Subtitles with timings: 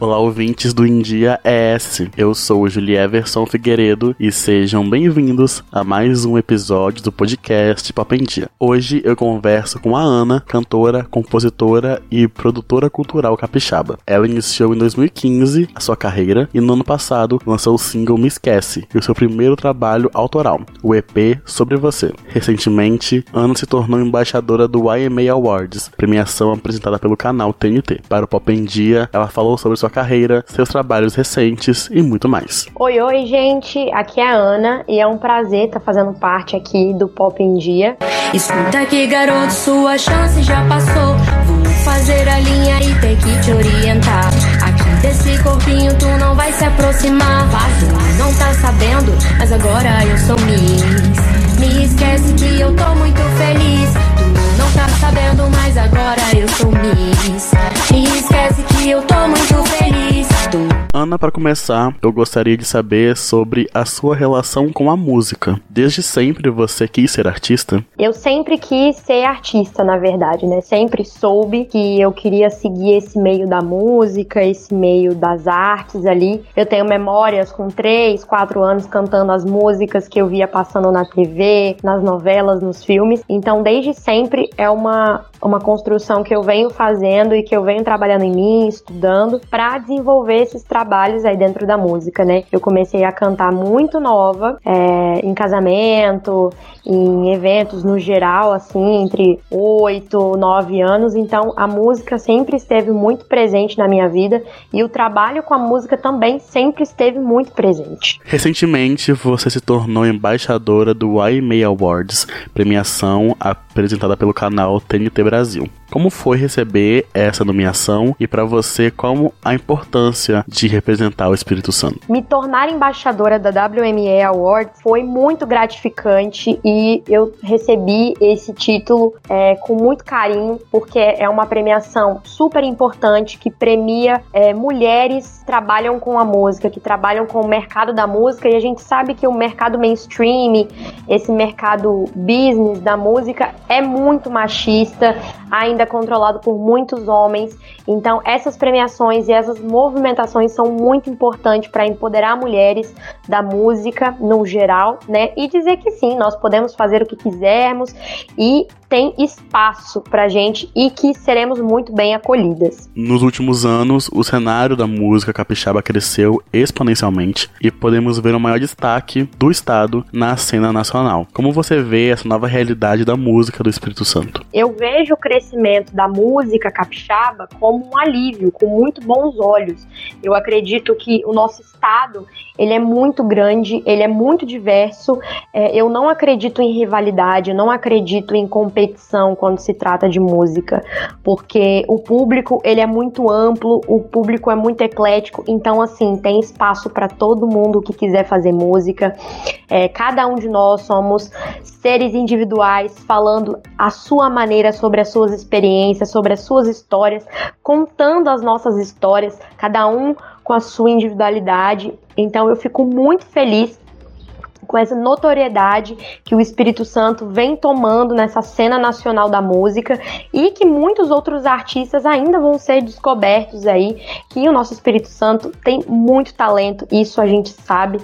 [0.00, 2.08] Olá, ouvintes do India ES.
[2.16, 8.16] Eu sou o Julieverson Figueiredo e sejam bem-vindos a mais um episódio do podcast Pop
[8.16, 8.48] em Dia.
[8.58, 13.98] Hoje eu converso com a Ana, cantora, compositora e produtora cultural capixaba.
[14.06, 18.28] Ela iniciou em 2015 a sua carreira e no ano passado lançou o single Me
[18.28, 22.10] Esquece e o seu primeiro trabalho autoral, o EP Sobre Você.
[22.26, 28.00] Recentemente, Ana se tornou embaixadora do YMA Awards, premiação apresentada pelo canal TNT.
[28.08, 32.28] Para o Pop em Dia, ela falou sobre sua carreira, seus trabalhos recentes e muito
[32.28, 32.66] mais.
[32.74, 33.78] Oi, oi, gente.
[33.92, 37.56] Aqui é a Ana e é um prazer estar fazendo parte aqui do Pop em
[37.56, 37.96] Dia.
[38.32, 41.14] Escuta aqui, garoto, sua chance já passou.
[41.46, 44.30] Vou fazer a linha e ter que te orientar.
[44.62, 47.48] Aqui desse corpinho tu não vai se aproximar.
[47.80, 51.58] Tu não tá sabendo, mas agora eu sou Miss.
[51.58, 54.09] Me esquece que eu tô muito feliz.
[61.10, 65.60] Ana, para começar, eu gostaria de saber sobre a sua relação com a música.
[65.68, 67.84] Desde sempre você quis ser artista?
[67.98, 70.60] Eu sempre quis ser artista, na verdade, né?
[70.60, 76.44] Sempre soube que eu queria seguir esse meio da música, esse meio das artes ali.
[76.54, 81.04] Eu tenho memórias com 3, 4 anos cantando as músicas que eu via passando na
[81.04, 83.24] TV, nas novelas, nos filmes.
[83.28, 87.82] Então, desde sempre é uma uma construção que eu venho fazendo e que eu venho
[87.82, 92.44] trabalhando em mim, estudando, para desenvolver esses trabalhos aí dentro da música, né?
[92.50, 96.50] Eu comecei a cantar muito nova, é, em casamento,
[96.86, 103.24] em eventos no geral, assim, entre 8, 9 anos, então a música sempre esteve muito
[103.26, 108.20] presente na minha vida e o trabalho com a música também sempre esteve muito presente.
[108.24, 115.68] Recentemente, você se tornou embaixadora do YMA Awards, premiação apresentada pelo canal TNT Brasil.
[115.90, 120.89] Como foi receber essa nomeação e para você como a importância de representar
[121.28, 122.00] o Espírito Santo?
[122.08, 129.56] Me tornar embaixadora da WMA Awards foi muito gratificante e eu recebi esse título é,
[129.56, 135.98] com muito carinho porque é uma premiação super importante que premia é, mulheres que trabalham
[135.98, 139.26] com a música, que trabalham com o mercado da música e a gente sabe que
[139.26, 140.68] o mercado mainstream,
[141.08, 145.16] esse mercado business da música é muito machista,
[145.50, 147.58] ainda controlado por muitos homens.
[147.86, 152.94] Então, essas premiações e essas movimentações são muito importantes para empoderar mulheres
[153.28, 155.32] da música no geral, né?
[155.36, 157.94] E dizer que sim, nós podemos fazer o que quisermos
[158.38, 162.90] e tem espaço pra gente e que seremos muito bem acolhidas.
[162.94, 168.58] Nos últimos anos, o cenário da música capixaba cresceu exponencialmente e podemos ver o maior
[168.58, 171.26] destaque do estado na cena nacional.
[171.32, 174.44] Como você vê essa nova realidade da música do Espírito Santo?
[174.52, 179.86] Eu vejo o crescimento da música capixaba como um alívio, com muito bons olhos.
[180.20, 182.26] Eu acredito que o nosso estado
[182.58, 185.18] ele é muito grande, ele é muito diverso.
[185.54, 188.79] É, eu não acredito em rivalidade, eu não acredito em competição
[189.38, 190.82] quando se trata de música,
[191.22, 196.40] porque o público ele é muito amplo, o público é muito eclético, então assim tem
[196.40, 199.16] espaço para todo mundo que quiser fazer música.
[199.68, 201.30] É, cada um de nós somos
[201.62, 207.26] seres individuais falando a sua maneira sobre as suas experiências, sobre as suas histórias,
[207.62, 211.92] contando as nossas histórias, cada um com a sua individualidade.
[212.16, 213.78] Então eu fico muito feliz
[214.70, 219.98] com essa notoriedade que o Espírito Santo vem tomando nessa cena nacional da música
[220.32, 225.50] e que muitos outros artistas ainda vão ser descobertos aí, que o nosso Espírito Santo
[225.64, 227.98] tem muito talento, isso a gente sabe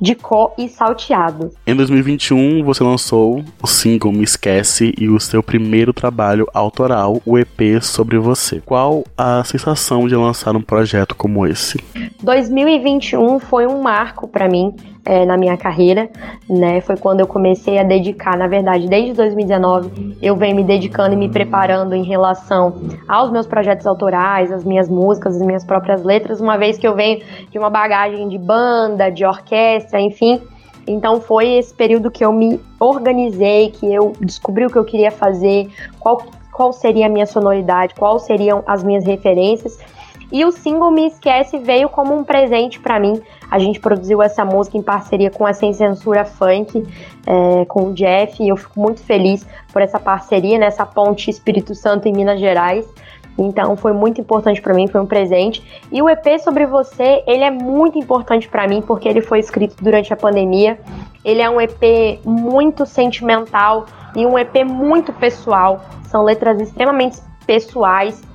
[0.00, 1.50] de có e salteado.
[1.66, 7.36] Em 2021, você lançou o single Me Esquece e o seu primeiro trabalho autoral, o
[7.36, 8.62] EP Sobre Você.
[8.64, 11.80] Qual a sensação de lançar um projeto como esse?
[12.22, 14.72] 2021 foi um marco para mim
[15.04, 16.08] é, na minha carreira,
[16.48, 16.80] né?
[16.80, 21.16] Foi quando eu comecei a dedicar, na verdade, desde 2019, eu venho me dedicando e
[21.16, 22.74] me preparando em relação
[23.08, 26.94] aos meus projetos autorais, as minhas músicas, as minhas próprias letras, uma vez que eu
[26.94, 30.40] venho de uma bagagem de banda, de orquestra, enfim.
[30.86, 35.10] Então foi esse período que eu me organizei, que eu descobri o que eu queria
[35.10, 35.68] fazer,
[35.98, 36.22] qual,
[36.52, 39.78] qual seria a minha sonoridade, quais seriam as minhas referências.
[40.32, 43.20] E o single Me Esquece veio como um presente para mim.
[43.50, 46.82] A gente produziu essa música em parceria com a Sem Censura Funk,
[47.26, 51.74] é, com o Jeff, e eu fico muito feliz por essa parceria, nessa ponte Espírito
[51.74, 52.88] Santo em Minas Gerais.
[53.36, 55.62] Então foi muito importante para mim, foi um presente.
[55.92, 59.76] E o EP sobre você, ele é muito importante para mim porque ele foi escrito
[59.82, 60.80] durante a pandemia.
[61.22, 63.84] Ele é um EP muito sentimental
[64.16, 65.82] e um EP muito pessoal.
[66.04, 68.31] São letras extremamente pessoais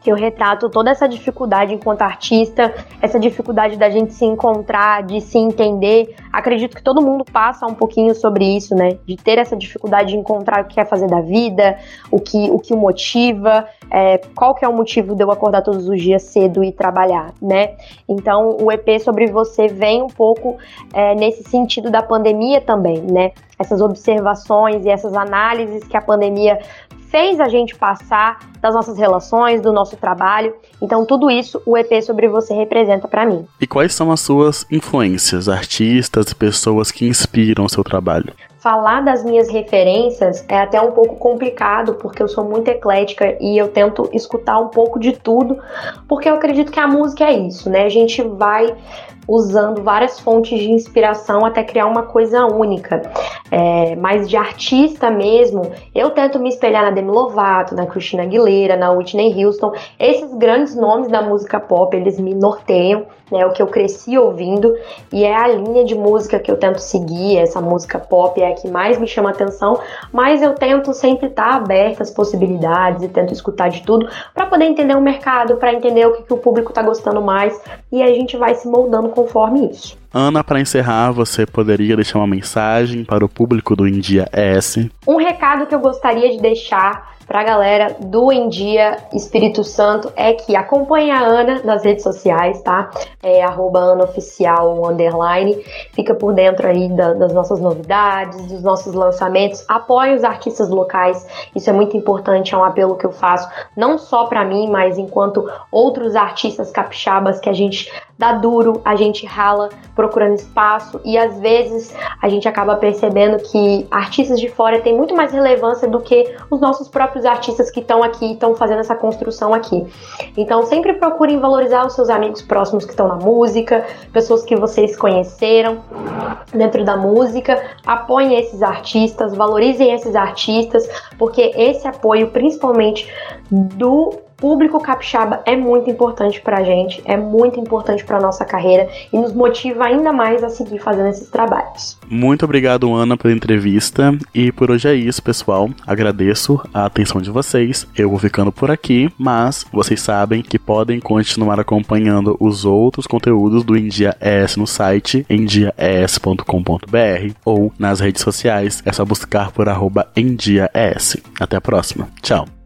[0.00, 5.20] que eu retrato toda essa dificuldade enquanto artista, essa dificuldade da gente se encontrar, de
[5.20, 6.14] se entender.
[6.32, 8.98] Acredito que todo mundo passa um pouquinho sobre isso, né?
[9.06, 11.78] De ter essa dificuldade de encontrar o que quer fazer da vida,
[12.10, 15.88] o que o, que motiva, é, qual que é o motivo de eu acordar todos
[15.88, 17.76] os dias cedo e trabalhar, né?
[18.08, 20.56] Então, o EP sobre você vem um pouco
[20.92, 23.32] é, nesse sentido da pandemia também, né?
[23.58, 26.60] Essas observações e essas análises que a pandemia
[27.10, 30.54] fez a gente passar das nossas relações, do nosso trabalho.
[30.80, 33.46] Então, tudo isso o EP sobre você representa para mim.
[33.60, 38.32] E quais são as suas influências, artistas e pessoas que inspiram o seu trabalho?
[38.58, 43.56] Falar das minhas referências é até um pouco complicado, porque eu sou muito eclética e
[43.56, 45.58] eu tento escutar um pouco de tudo,
[46.08, 47.84] porque eu acredito que a música é isso, né?
[47.84, 48.74] A gente vai
[49.28, 53.02] usando várias fontes de inspiração até criar uma coisa única.
[53.50, 58.76] É, mas de artista mesmo, eu tento me espelhar na Demi Lovato, na Christina Aguilera,
[58.76, 59.72] na Whitney Houston.
[59.98, 63.44] Esses grandes nomes da música pop, eles me norteiam, né?
[63.46, 64.74] O que eu cresci ouvindo
[65.12, 67.38] e é a linha de música que eu tento seguir.
[67.38, 69.78] Essa música pop é a que mais me chama atenção,
[70.12, 74.64] mas eu tento sempre estar aberta às possibilidades e tento escutar de tudo para poder
[74.64, 77.60] entender o mercado, para entender o que, que o público está gostando mais
[77.90, 79.98] e a gente vai se moldando conforme isso.
[80.14, 84.90] Ana, para encerrar, você poderia deixar uma mensagem para o público do India S?
[85.06, 90.10] Um recado que eu gostaria de deixar para a galera do Em Dia Espírito Santo
[90.16, 92.90] é que acompanhe a Ana nas redes sociais, tá?
[93.22, 95.62] É arroba Ana Oficial underline.
[95.92, 99.62] Fica por dentro aí da, das nossas novidades, dos nossos lançamentos.
[99.68, 101.26] Apoie os artistas locais.
[101.54, 103.46] Isso é muito importante, é um apelo que eu faço,
[103.76, 108.96] não só para mim, mas enquanto outros artistas capixabas que a gente dá duro, a
[108.96, 114.80] gente rala procurando espaço e às vezes a gente acaba percebendo que artistas de fora
[114.80, 118.80] têm muito mais relevância do que os nossos próprios artistas que estão aqui, estão fazendo
[118.80, 119.86] essa construção aqui.
[120.36, 124.96] Então sempre procurem valorizar os seus amigos próximos que estão na música, pessoas que vocês
[124.96, 125.82] conheceram
[126.52, 130.88] dentro da música, apoiem esses artistas, valorizem esses artistas,
[131.18, 133.08] porque esse apoio, principalmente
[133.50, 139.18] do público capixaba é muito importante pra gente, é muito importante pra nossa carreira e
[139.18, 141.98] nos motiva ainda mais a seguir fazendo esses trabalhos.
[142.08, 144.16] Muito obrigado, Ana, pela entrevista.
[144.34, 145.68] E por hoje é isso, pessoal.
[145.86, 147.86] Agradeço a atenção de vocês.
[147.96, 153.64] Eu vou ficando por aqui, mas vocês sabem que podem continuar acompanhando os outros conteúdos
[153.64, 156.42] do India ES no site endiaes.com.br
[157.44, 158.82] ou nas redes sociais.
[158.86, 160.08] É só buscar por arroba.
[161.40, 162.08] Até a próxima.
[162.22, 162.57] Tchau.